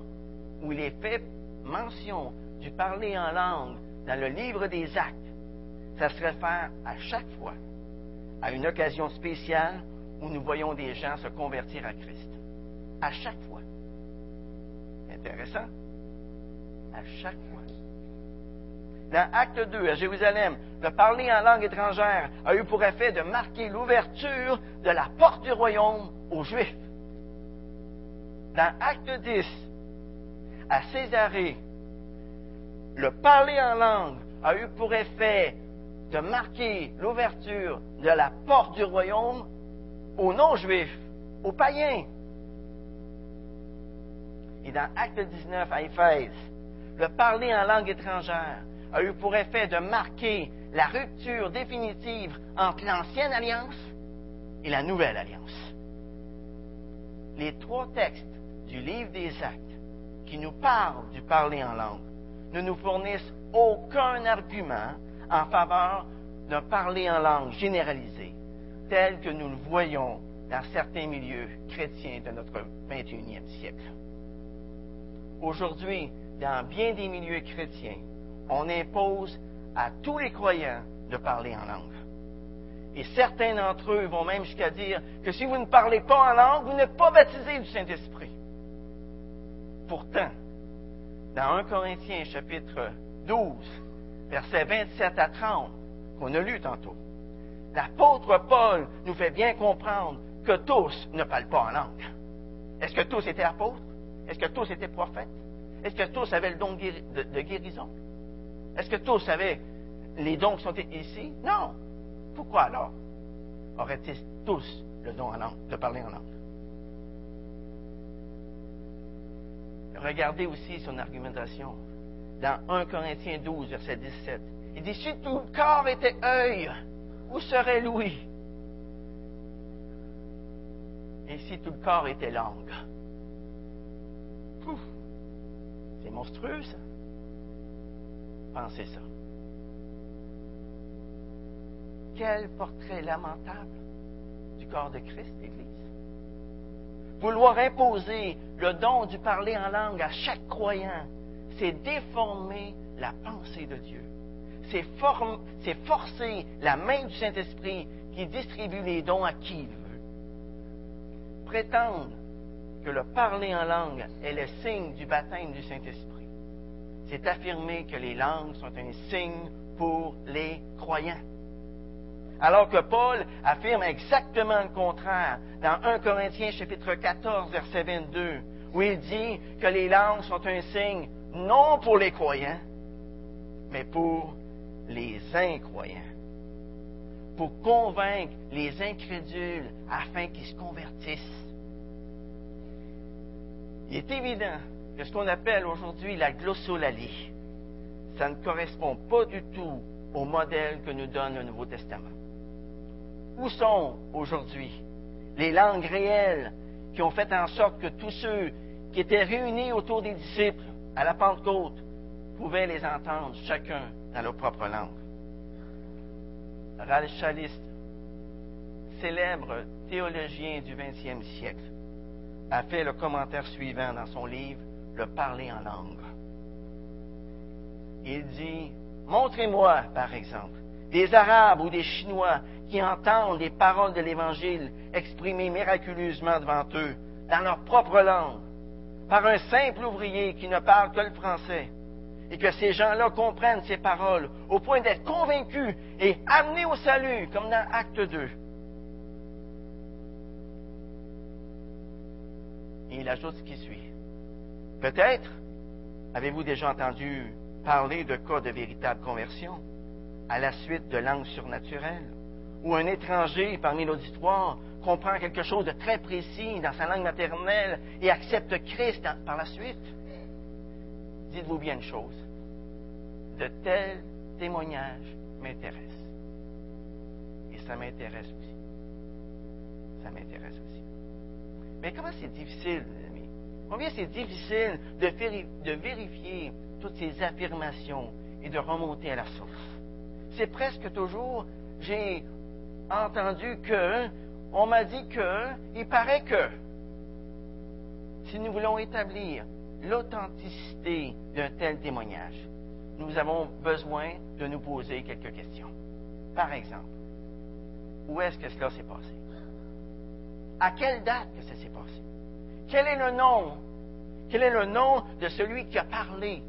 [0.63, 1.21] où il est fait
[1.63, 5.15] mention du parler en langue dans le livre des actes,
[5.99, 7.53] ça se réfère à chaque fois
[8.41, 9.81] à une occasion spéciale
[10.21, 12.29] où nous voyons des gens se convertir à Christ.
[13.01, 13.61] À chaque fois.
[15.13, 15.67] Intéressant.
[16.93, 17.61] À chaque fois.
[19.11, 23.21] Dans Acte 2, à Jérusalem, le parler en langue étrangère a eu pour effet de
[23.21, 26.75] marquer l'ouverture de la porte du royaume aux Juifs.
[28.55, 29.45] Dans Acte 10,
[30.73, 31.55] à Césarée,
[32.95, 35.55] le parler en langue a eu pour effet
[36.11, 39.45] de marquer l'ouverture de la porte du royaume
[40.17, 40.97] aux non-juifs,
[41.43, 42.05] aux païens.
[44.65, 46.31] Et dans Acte 19 à Éphèse,
[46.97, 52.83] le parler en langue étrangère a eu pour effet de marquer la rupture définitive entre
[52.83, 53.77] l'ancienne alliance
[54.63, 55.73] et la nouvelle alliance.
[57.37, 58.25] Les trois textes
[58.67, 59.72] du livre des actes
[60.37, 62.01] nous parlent du parler en langue
[62.53, 64.93] ne nous fournissent aucun argument
[65.29, 66.05] en faveur
[66.49, 68.33] d'un parler en langue généralisé,
[68.89, 70.19] tel que nous le voyons
[70.49, 72.53] dans certains milieux chrétiens de notre
[72.89, 73.91] 21e siècle.
[75.41, 77.97] Aujourd'hui, dans bien des milieux chrétiens,
[78.49, 79.39] on impose
[79.75, 81.93] à tous les croyants de parler en langue.
[82.95, 86.33] Et certains d'entre eux vont même jusqu'à dire que si vous ne parlez pas en
[86.33, 88.32] langue, vous n'êtes pas baptisé du Saint-Esprit.
[89.93, 90.31] Pourtant,
[91.35, 92.89] dans 1 Corinthiens chapitre
[93.27, 93.53] 12,
[94.27, 95.69] versets 27 à 30,
[96.17, 96.95] qu'on a lu tantôt,
[97.75, 102.11] l'apôtre Paul nous fait bien comprendre que tous ne parlent pas en langue.
[102.81, 103.83] Est-ce que tous étaient apôtres?
[104.27, 105.29] Est-ce que tous étaient prophètes?
[105.83, 107.87] Est-ce que tous avaient le don de guérison?
[108.75, 109.61] Est-ce que tous avaient
[110.17, 111.33] les dons qui sont ici?
[111.43, 111.75] Non.
[112.33, 112.91] Pourquoi alors
[113.77, 115.29] auraient-ils tous le don
[115.69, 116.32] de parler en langue?
[120.03, 121.75] Regardez aussi son argumentation
[122.41, 124.41] dans 1 Corinthiens 12, verset 17.
[124.75, 126.69] Il dit, si tout le corps était œil,
[127.31, 128.27] où serait l'ouïe?
[131.29, 132.71] Et si tout le corps était langue?
[136.03, 136.77] C'est monstrueux, ça.
[138.53, 138.99] Pensez ça.
[142.15, 143.71] Quel portrait lamentable
[144.59, 145.82] du corps de Christ, l'Église.
[147.23, 151.07] Vouloir imposer le don du parler en langue à chaque croyant,
[151.57, 154.03] c'est déformer la pensée de Dieu.
[154.69, 154.83] C'est,
[155.85, 160.01] forcer la main du Saint-Esprit qui distribue les dons à qui il veut.
[161.45, 162.11] Prétendre
[162.83, 166.13] que le parler en langue est le signe du baptême du Saint-Esprit
[167.13, 171.21] c'est affirmer que les langues sont un signe pour les croyants.
[172.39, 178.41] Alors que Paul affirme exactement le contraire dans 1 Corinthiens chapitre 14 verset 22,
[178.73, 182.59] où il dit que les langues sont un signe non pour les croyants,
[183.71, 184.35] mais pour
[184.87, 185.95] les incroyants,
[187.37, 191.45] pour convaincre les incrédules afin qu'ils se convertissent.
[193.89, 194.59] Il est évident
[194.97, 197.31] que ce qu'on appelle aujourd'hui la glossolalie,
[198.17, 199.81] ça ne correspond pas du tout
[200.13, 202.22] au modèle que nous donne le Nouveau Testament.
[203.37, 204.71] Où sont aujourd'hui
[205.37, 206.53] les langues réelles
[206.93, 208.51] qui ont fait en sorte que tous ceux
[208.91, 210.63] qui étaient réunis autour des disciples
[210.95, 211.83] à la Pentecôte
[212.37, 213.81] pouvaient les entendre chacun
[214.13, 214.89] dans leur propre langue?
[216.79, 217.61] Ralph Chaliste,
[219.01, 221.71] célèbre théologien du XXe siècle,
[222.51, 224.61] a fait le commentaire suivant dans son livre
[224.95, 225.97] le parler en langue.
[228.05, 228.71] Il dit,
[229.07, 230.59] montrez-moi, par exemple,
[230.93, 236.95] des Arabes ou des Chinois qui entendent les paroles de l'Évangile exprimées miraculeusement devant eux,
[237.29, 238.39] dans leur propre langue,
[239.09, 241.69] par un simple ouvrier qui ne parle que le français,
[242.29, 247.27] et que ces gens-là comprennent ces paroles au point d'être convaincus et amenés au salut,
[247.33, 248.29] comme dans Acte 2.
[252.91, 253.89] Et il ajoute ce qui suit.
[254.79, 255.29] Peut-être
[256.13, 257.33] avez-vous déjà entendu
[257.65, 259.72] parler de cas de véritable conversion?
[260.33, 262.09] À la suite de langues surnaturelles,
[262.63, 267.79] où un étranger parmi l'auditoire comprend quelque chose de très précis dans sa langue maternelle
[268.01, 269.85] et accepte Christ par la suite.
[271.31, 272.15] Dites-vous bien une chose,
[273.37, 274.03] de tels
[274.39, 276.09] témoignages m'intéressent.
[277.51, 278.55] Et ça m'intéresse aussi.
[280.03, 280.81] Ça m'intéresse aussi.
[281.79, 283.29] Mais comment c'est difficile, mes amis?
[283.69, 289.72] Combien c'est difficile de, vérifier toutes ces affirmations et de remonter à la source?
[290.35, 291.45] C'est presque toujours,
[291.79, 292.23] j'ai
[292.89, 294.07] entendu que,
[294.51, 296.49] on m'a dit que, il paraît que.
[298.25, 299.45] Si nous voulons établir
[299.83, 302.35] l'authenticité d'un tel témoignage,
[302.97, 305.69] nous avons besoin de nous poser quelques questions.
[306.35, 306.85] Par exemple,
[308.07, 309.13] où est-ce que cela s'est passé?
[310.59, 312.01] À quelle date que ça s'est passé?
[312.67, 313.53] Quel est le nom?
[314.29, 316.41] Quel est le nom de celui qui a parlé?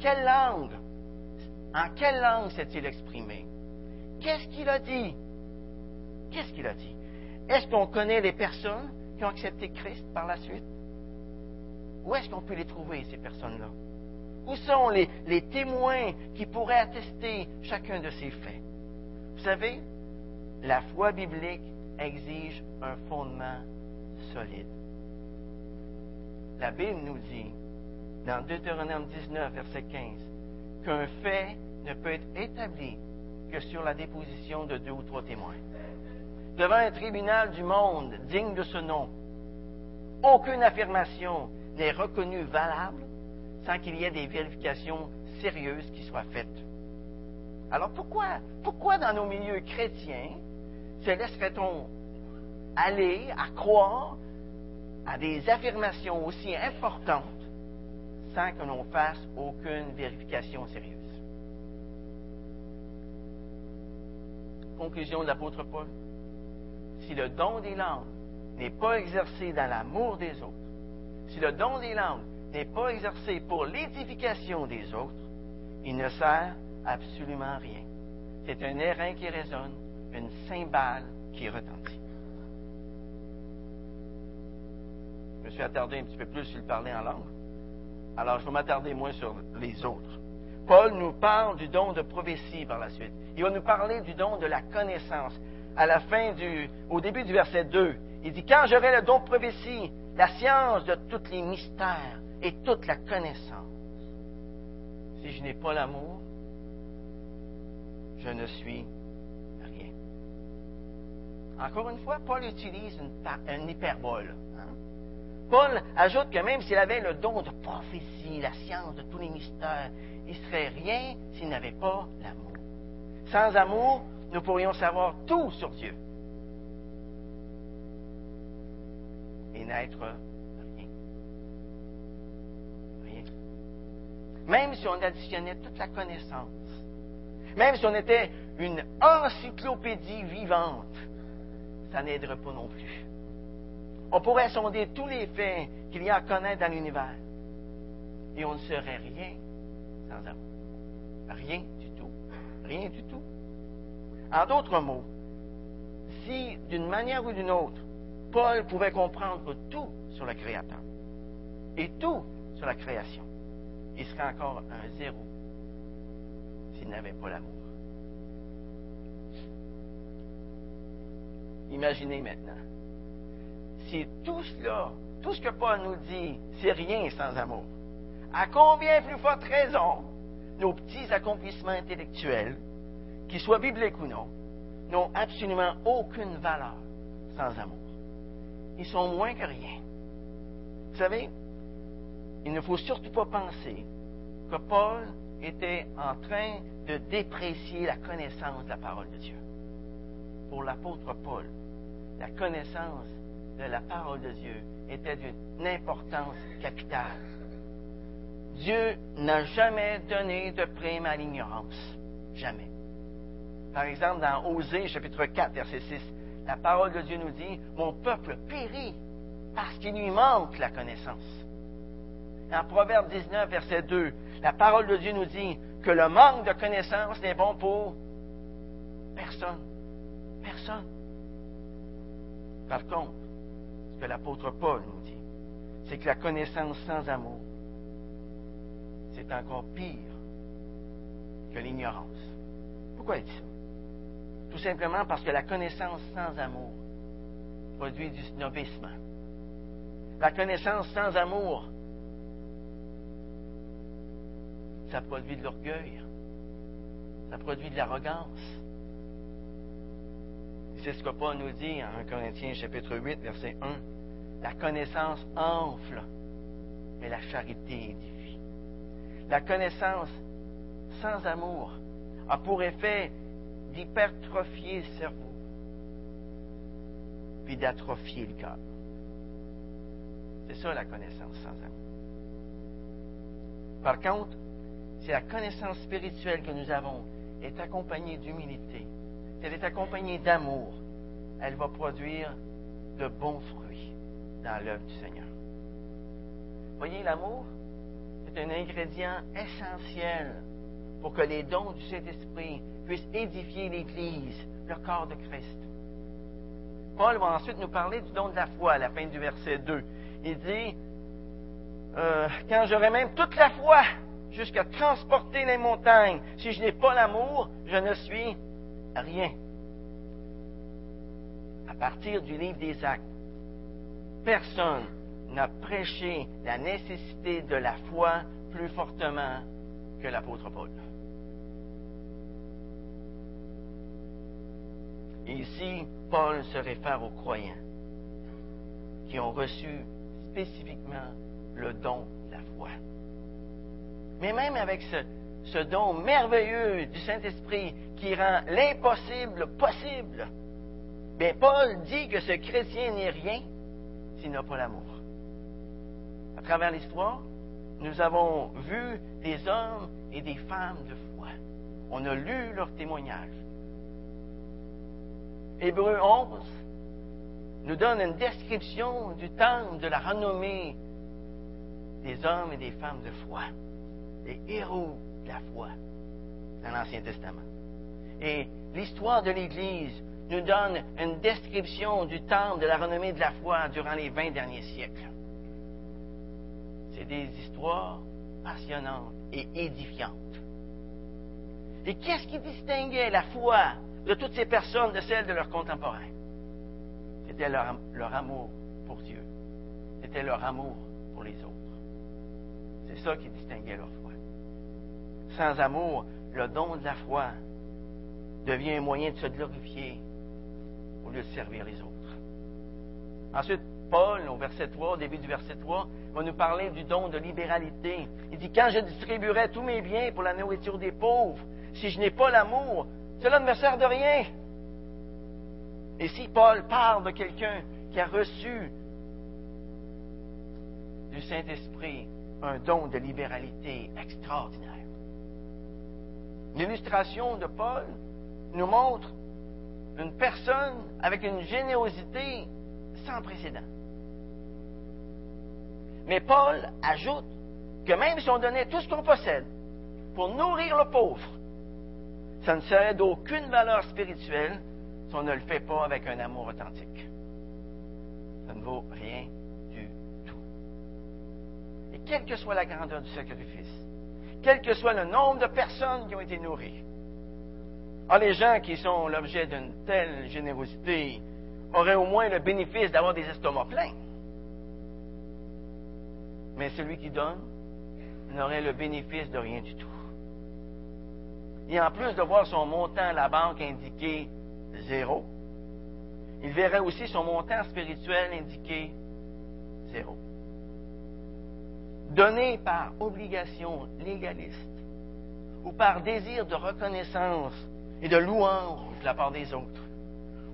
[0.00, 0.72] Quelle langue?
[1.74, 3.46] En quelle langue s'est-il exprimé?
[4.20, 5.14] Qu'est-ce qu'il a dit?
[6.30, 6.94] Qu'est-ce qu'il a dit?
[7.48, 10.64] Est-ce qu'on connaît les personnes qui ont accepté Christ par la suite?
[12.04, 13.68] Où est-ce qu'on peut les trouver, ces personnes-là?
[14.46, 18.62] Où sont les, témoins qui pourraient attester chacun de ces faits?
[19.36, 19.80] Vous savez,
[20.62, 21.62] la foi biblique
[21.98, 23.58] exige un fondement
[24.32, 24.66] solide.
[26.58, 27.50] La Bible nous dit,
[28.26, 30.30] dans Deutéronome 19, verset 15,
[30.84, 32.96] qu'un fait ne peut être établi
[33.50, 35.54] que sur la déposition de deux ou trois témoins.
[36.56, 39.08] Devant un tribunal du monde digne de ce nom,
[40.22, 43.02] aucune affirmation n'est reconnue valable
[43.66, 45.08] sans qu'il y ait des vérifications
[45.40, 46.46] sérieuses qui soient faites.
[47.70, 50.30] Alors pourquoi, pourquoi dans nos milieux chrétiens
[51.02, 51.86] se laisserait-on
[52.76, 54.16] aller à croire
[55.06, 57.24] à des affirmations aussi importantes
[58.34, 60.96] sans que l'on fasse aucune vérification sérieuse?
[64.78, 65.86] Conclusion de l'apôtre Paul.
[67.06, 68.06] Si le don des langues
[68.56, 70.54] n'est pas exercé dans l'amour des autres,
[71.28, 75.12] si le don des langues n'est pas exercé pour l'édification des autres,
[75.84, 77.82] il ne sert absolument rien.
[78.46, 79.72] C'est un airain qui résonne,
[80.12, 82.00] une cymbale qui retentit.
[85.40, 87.39] Je me suis attardé un petit peu plus sur le parler en langue.
[88.16, 90.18] Alors, je vais m'attarder moins sur les autres.
[90.66, 93.12] Paul nous parle du don de prophétie par la suite.
[93.36, 95.38] Il va nous parler du don de la connaissance.
[95.76, 99.20] À la fin du, au début du verset 2, il dit, quand j'aurai le don
[99.20, 103.66] de prophétie, la science de tous les mystères et toute la connaissance.
[105.22, 106.20] Si je n'ai pas l'amour,
[108.18, 108.84] je ne suis
[109.62, 109.92] rien.
[111.58, 112.98] Encore une fois, Paul utilise
[113.48, 114.34] une, hyperbole.
[114.58, 114.74] Hein.
[115.50, 119.28] Paul ajoute que même s'il avait le don de prophétie, la science de tous les
[119.28, 119.90] mystères,
[120.28, 122.52] il serait rien s'il n'avait pas l'amour.
[123.26, 125.94] Sans amour, nous pourrions savoir tout sur Dieu
[129.54, 129.98] et n'être
[134.50, 136.48] Même si on additionnait toute la connaissance,
[137.56, 140.96] même si on était une encyclopédie vivante,
[141.92, 143.09] ça n'aiderait pas non plus.
[144.12, 147.14] On pourrait sonder tous les faits qu'il y a à connaître dans l'univers.
[148.36, 149.34] Et on ne serait rien
[150.08, 150.50] sans amour.
[151.28, 152.10] Rien du tout.
[152.64, 153.22] Rien du tout.
[154.32, 155.04] En d'autres mots,
[156.24, 157.80] si d'une manière ou d'une autre,
[158.32, 160.80] Paul pouvait comprendre tout sur le Créateur
[161.76, 162.22] et tout
[162.56, 163.22] sur la création,
[163.96, 165.24] il serait encore un zéro
[166.74, 167.50] s'il n'avait pas l'amour.
[171.70, 172.52] Imaginez maintenant,
[173.90, 177.64] si tout cela, tout ce que Paul nous dit, c'est rien sans amour,
[178.32, 180.04] à combien plus forte raison
[180.58, 182.56] nos petits accomplissements intellectuels,
[183.28, 184.28] qu'ils soient bibliques ou non,
[184.90, 186.74] n'ont absolument aucune valeur
[187.36, 187.78] sans amour.
[188.78, 189.80] Ils sont moins que rien.
[190.90, 191.28] Vous savez,
[192.44, 193.84] il ne faut surtout pas penser
[194.50, 195.08] que Paul
[195.42, 199.36] était en train de déprécier la connaissance de la parole de Dieu.
[200.48, 201.44] Pour l'apôtre Paul,
[202.18, 203.19] la connaissance
[203.60, 204.56] de la parole de Dieu
[204.88, 207.20] était d'une importance capitale.
[208.54, 211.76] Dieu n'a jamais donné de prime à l'ignorance.
[212.34, 212.70] Jamais.
[213.74, 216.00] Par exemple, dans Osée, chapitre 4, verset 6,
[216.46, 218.94] la parole de Dieu nous dit, Mon peuple périt
[219.54, 221.44] parce qu'il lui manque la connaissance.
[222.52, 226.52] En Proverbe 19, verset 2, la parole de Dieu nous dit que le manque de
[226.54, 227.94] connaissance n'est bon pour
[229.14, 229.60] personne.
[230.42, 230.84] Personne.
[232.68, 233.12] Par contre,
[234.00, 235.18] que l'apôtre Paul nous dit,
[235.86, 237.40] c'est que la connaissance sans amour,
[239.12, 239.98] c'est encore pire
[241.52, 242.06] que l'ignorance.
[242.96, 243.44] Pourquoi il dit ça?
[244.50, 246.72] Tout simplement parce que la connaissance sans amour
[247.78, 248.88] produit du snobisme.
[250.20, 251.64] La connaissance sans amour,
[254.90, 256.00] ça produit de l'orgueil.
[257.30, 258.60] Ça produit de l'arrogance.
[260.82, 264.42] C'est ce que Paul nous dit en 1 Corinthiens chapitre 8, verset 1.
[264.42, 266.02] La connaissance enfle,
[267.00, 268.38] mais la charité édifie.
[269.28, 270.08] La connaissance
[271.02, 271.72] sans amour
[272.30, 273.12] a pour effet
[273.74, 275.32] d'hypertrophier le cerveau,
[277.44, 278.56] puis d'atrophier le cœur.
[280.48, 281.76] C'est ça la connaissance sans amour.
[283.82, 284.36] Par contre,
[285.00, 287.04] si la connaissance spirituelle que nous avons
[287.42, 288.86] est accompagnée d'humilité,
[289.40, 290.74] si elle est accompagnée d'amour,
[291.40, 292.34] elle va produire
[292.98, 293.92] de bons fruits
[294.44, 295.24] dans l'œuvre du Seigneur.
[296.76, 297.44] Voyez, l'amour,
[298.26, 300.34] c'est un ingrédient essentiel
[301.00, 304.36] pour que les dons du Saint-Esprit puissent édifier l'Église,
[304.68, 305.58] le corps de Christ.
[306.96, 309.58] Paul va ensuite nous parler du don de la foi à la fin du verset
[309.58, 309.82] 2.
[310.24, 310.76] Il dit,
[311.96, 313.80] euh, quand j'aurai même toute la foi
[314.32, 318.36] jusqu'à transporter les montagnes, si je n'ai pas l'amour, je ne suis
[318.96, 319.30] rien.
[321.68, 323.02] À partir du livre des actes,
[324.24, 324.84] personne
[325.30, 329.40] n'a prêché la nécessité de la foi plus fortement
[330.02, 330.70] que l'apôtre Paul.
[335.26, 337.54] Ici, Paul se réfère aux croyants
[339.08, 339.84] qui ont reçu
[340.30, 341.14] spécifiquement
[341.54, 342.68] le don de la foi.
[344.20, 344.96] Mais même avec ce,
[345.70, 350.28] don merveilleux du Saint-Esprit qui rend l'impossible possible,
[351.18, 353.42] bien Paul dit que ce chrétien n'est rien
[354.18, 354.82] s'il n'a pas l'amour.
[356.38, 357.20] À travers l'histoire,
[357.80, 361.28] nous avons vu des hommes et des femmes de foi.
[361.90, 363.28] On a lu leurs témoignages.
[365.60, 366.40] Hébreu 11
[367.64, 370.74] nous donne une description du temps de la renommée
[372.02, 373.42] des hommes et des femmes de foi,
[374.24, 374.96] des héros
[375.30, 375.68] la foi
[376.62, 377.46] dans l'Ancien Testament.
[378.20, 383.32] Et l'histoire de l'Église nous donne une description du temps de la renommée de la
[383.42, 385.08] foi durant les 20 derniers siècles.
[386.92, 388.00] C'est des histoires
[388.44, 390.12] passionnantes et édifiantes.
[391.86, 393.72] Et qu'est-ce qui distinguait la foi
[394.06, 396.10] de toutes ces personnes de celles de leurs contemporains?
[397.26, 398.50] C'était leur, amour
[398.86, 399.22] pour Dieu.
[400.02, 400.76] C'était leur amour
[401.14, 401.54] pour les autres.
[402.88, 404.09] C'est ça qui distinguait leur foi.
[405.40, 407.28] Sans amour, le don de la foi
[408.44, 409.98] devient un moyen de se glorifier
[411.02, 412.18] au lieu de servir les autres.
[413.32, 417.08] Ensuite, Paul, au verset 3, au début du verset 3, va nous parler du don
[417.08, 418.06] de libéralité.
[418.30, 421.98] Il dit, quand je distribuerai tous mes biens pour la nourriture des pauvres, si je
[422.00, 422.86] n'ai pas l'amour,
[423.22, 424.26] cela ne me sert de rien.
[426.00, 428.70] Et si Paul parle de quelqu'un qui a reçu
[431.10, 432.08] du Saint-Esprit
[432.42, 434.80] un don de libéralité extraordinaire,
[436.54, 437.84] l'illustration de Paul
[438.54, 439.12] nous montre
[439.98, 442.46] une personne avec une générosité
[443.06, 443.64] sans précédent.
[446.06, 447.24] Mais Paul ajoute
[447.86, 449.44] que même si on donnait tout ce qu'on possède
[450.14, 451.20] pour nourrir le pauvre,
[452.42, 454.60] ça ne serait d'aucune valeur spirituelle
[455.08, 457.08] si on ne le fait pas avec un amour authentique.
[458.46, 459.26] Ça ne vaut rien
[459.70, 459.88] du
[460.26, 460.42] tout.
[461.92, 463.79] Et quelle que soit la grandeur du sacrifice,
[464.42, 466.84] quel que soit le nombre de personnes qui ont été nourries,
[468.08, 471.20] ah, les gens qui sont l'objet d'une telle générosité
[471.72, 473.92] auraient au moins le bénéfice d'avoir des estomacs pleins.
[476.56, 477.38] Mais celui qui donne
[478.34, 479.86] n'aurait le bénéfice de rien du tout.
[481.68, 484.28] Et en plus de voir son montant à la banque indiqué
[484.88, 485.24] zéro,
[486.42, 488.90] il verrait aussi son montant spirituel indiqué
[489.92, 490.16] zéro.
[492.10, 494.68] Donné par obligation légaliste
[495.64, 497.54] ou par désir de reconnaissance
[498.02, 499.84] et de louange de la part des autres,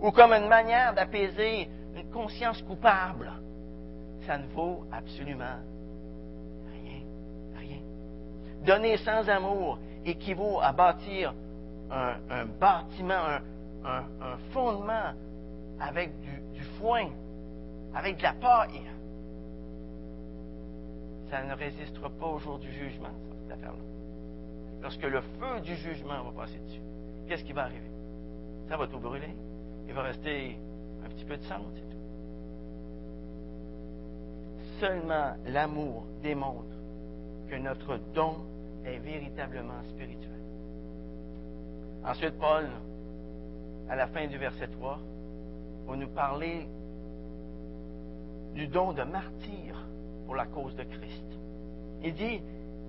[0.00, 3.32] ou comme une manière d'apaiser une conscience coupable,
[4.26, 5.60] ça ne vaut absolument
[6.82, 7.00] rien.
[7.58, 7.80] Rien.
[8.64, 11.32] Donner sans amour équivaut à bâtir
[11.90, 13.40] un, bâtiment,
[13.84, 14.02] un,
[14.52, 15.12] fondement
[15.80, 17.08] avec du, foin,
[17.94, 18.82] avec de la paille.
[21.30, 23.10] Ça ne résistera pas au jour du jugement,
[23.42, 23.82] cette affaire-là.
[24.82, 26.80] Lorsque le feu du jugement va passer dessus,
[27.26, 27.90] qu'est-ce qui va arriver?
[28.68, 29.34] Ça va tout brûler.
[29.88, 30.56] Il va rester
[31.04, 31.96] un petit peu de sang, c'est tout.
[34.80, 36.76] Seulement l'amour démontre
[37.48, 38.36] que notre don
[38.84, 40.30] est véritablement spirituel.
[42.04, 42.68] Ensuite, Paul,
[43.88, 44.98] à la fin du verset 3,
[45.86, 46.68] va nous parler
[48.54, 49.76] du don de martyr
[50.26, 51.24] pour la cause de Christ.
[52.02, 52.40] Il dit,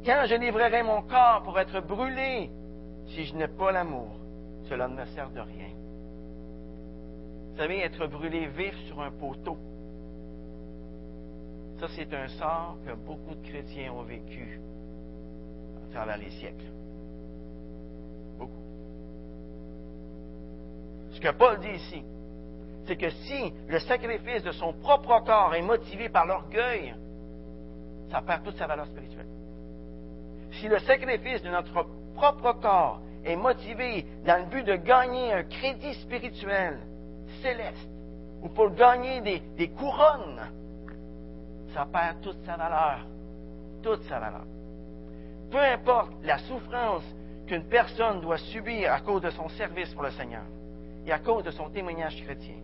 [0.05, 2.49] quand je livrerai mon corps pour être brûlé,
[3.07, 4.09] si je n'ai pas l'amour,
[4.67, 5.69] cela ne me sert de rien.
[7.51, 9.57] Vous savez, être brûlé vif sur un poteau,
[11.79, 14.59] ça c'est un sort que beaucoup de chrétiens ont vécu
[15.85, 16.65] à travers les siècles.
[21.17, 22.03] Ce que Paul dit ici,
[22.85, 26.93] c'est que si le sacrifice de son propre corps est motivé par l'orgueil,
[28.11, 29.27] ça perd toute sa valeur spirituelle.
[30.53, 31.85] Si le sacrifice de notre
[32.15, 36.79] propre corps est motivé dans le but de gagner un crédit spirituel
[37.41, 37.89] céleste
[38.41, 40.41] ou pour gagner des, couronnes,
[41.73, 43.05] ça perd toute sa valeur.
[43.83, 44.45] Toute sa valeur.
[45.51, 47.03] Peu importe la souffrance
[47.45, 50.43] qu'une personne doit subir à cause de son service pour le Seigneur
[51.05, 52.55] et à cause de son témoignage chrétien.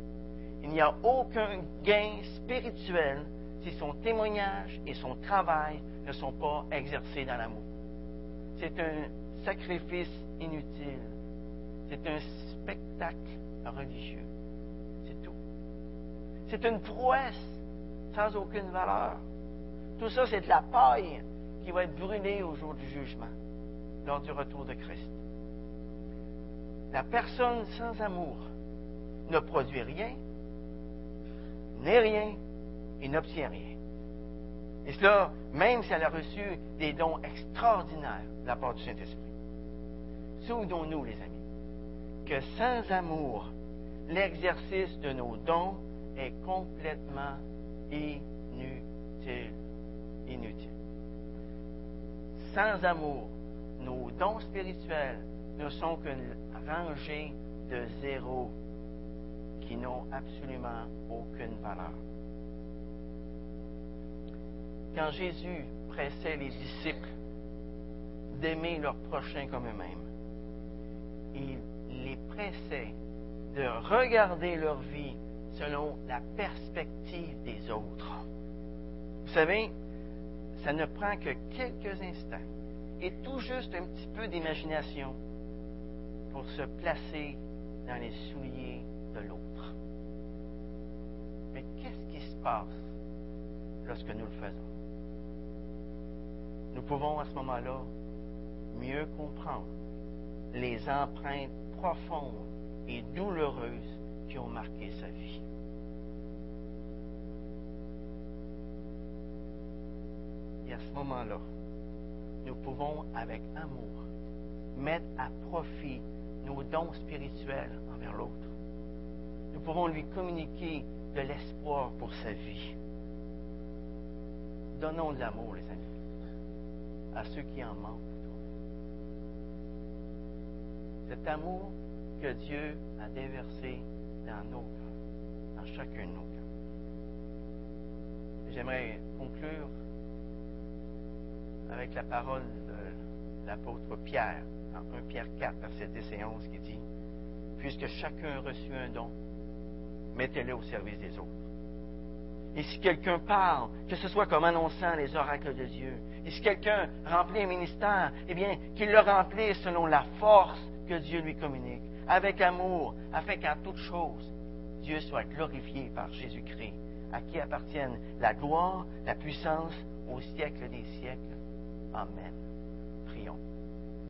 [0.63, 3.25] Il n'y a aucun gain spirituel
[3.63, 7.61] si son témoignage et son travail ne sont pas exercés dans l'amour.
[8.59, 10.99] C'est un sacrifice inutile.
[11.89, 12.19] C'est un
[12.51, 13.17] spectacle
[13.65, 14.25] religieux.
[15.05, 15.35] C'est tout.
[16.49, 17.59] C'est une prouesse
[18.15, 19.17] sans aucune valeur.
[19.99, 21.23] Tout ça, c'est de la paille
[21.63, 23.31] qui va être brûlée au jour du jugement,
[24.05, 25.09] lors du retour de Christ.
[26.91, 28.35] La personne sans amour
[29.29, 30.11] ne produit rien,
[31.81, 32.35] n'est rien
[33.03, 33.77] et n'obtient rien.
[34.85, 36.41] Et cela, même si elle a reçu
[36.79, 39.19] des dons extraordinaires de la part du Saint-Esprit.
[40.47, 43.45] Souvenons-nous, les amis, que sans amour,
[44.09, 45.75] l'exercice de nos dons
[46.17, 47.37] est complètement
[47.91, 49.53] inutile.
[50.27, 50.69] Inutile.
[52.53, 53.27] Sans amour,
[53.79, 55.19] nos dons spirituels
[55.57, 56.35] ne sont qu'une
[56.67, 57.33] rangée
[57.69, 58.49] de zéro
[59.61, 61.91] qui n'ont absolument aucune valeur.
[64.95, 67.09] Quand Jésus pressait les disciples
[68.41, 70.03] d'aimer leurs prochains comme eux-mêmes,
[71.35, 71.57] il
[72.03, 72.93] les pressait
[73.55, 75.15] de regarder leur vie
[75.57, 78.25] selon la perspective des autres.
[79.25, 79.71] Vous savez,
[80.63, 82.37] ça ne prend que quelques instants
[83.01, 85.13] et tout juste un petit peu d'imagination
[86.31, 87.37] pour se placer
[87.87, 88.81] dans les souliers
[89.15, 89.73] de l'autre.
[91.53, 92.67] Mais qu'est-ce qui se passe
[93.85, 94.82] lorsque nous le faisons?
[96.75, 97.81] Nous pouvons à ce moment-là
[98.79, 99.65] mieux comprendre
[100.53, 102.45] les empreintes profondes
[102.87, 105.41] et douloureuses qui ont marqué sa vie.
[110.67, 111.39] Et à ce moment-là,
[112.45, 114.03] nous pouvons, avec amour,
[114.77, 116.01] mettre à profit
[116.45, 118.31] nos dons spirituels envers l'autre.
[119.53, 120.83] Nous pouvons lui communiquer
[121.15, 122.75] de l'espoir pour sa vie.
[124.81, 125.92] Donnons de l'amour, les amis,
[127.15, 127.99] à ceux qui en manquent.
[131.07, 131.71] Cet amour
[132.21, 133.81] que Dieu a déversé
[134.25, 136.43] dans nos cœurs, dans chacun de nos cœurs.
[138.51, 139.67] J'aimerais conclure
[141.71, 144.43] avec la parole de l'apôtre Pierre
[144.73, 146.79] dans 1 Pierre 4, verset 10 et 11, qui dit
[147.57, 149.09] Puisque chacun a reçu un don,
[150.15, 151.29] mettez-le au service des autres.
[152.55, 155.93] Et si quelqu'un parle, que ce soit comme annonçant les oracles de Dieu,
[156.25, 160.95] et si quelqu'un remplit un ministère, eh bien, qu'il le remplisse selon la force que
[160.95, 164.33] Dieu lui communique, avec amour, afin qu'en toute chose,
[164.81, 166.73] Dieu soit glorifié par Jésus-Christ,
[167.11, 169.73] à qui appartiennent la gloire, la puissance
[170.09, 171.37] au siècle des siècles.
[171.93, 172.52] Amen.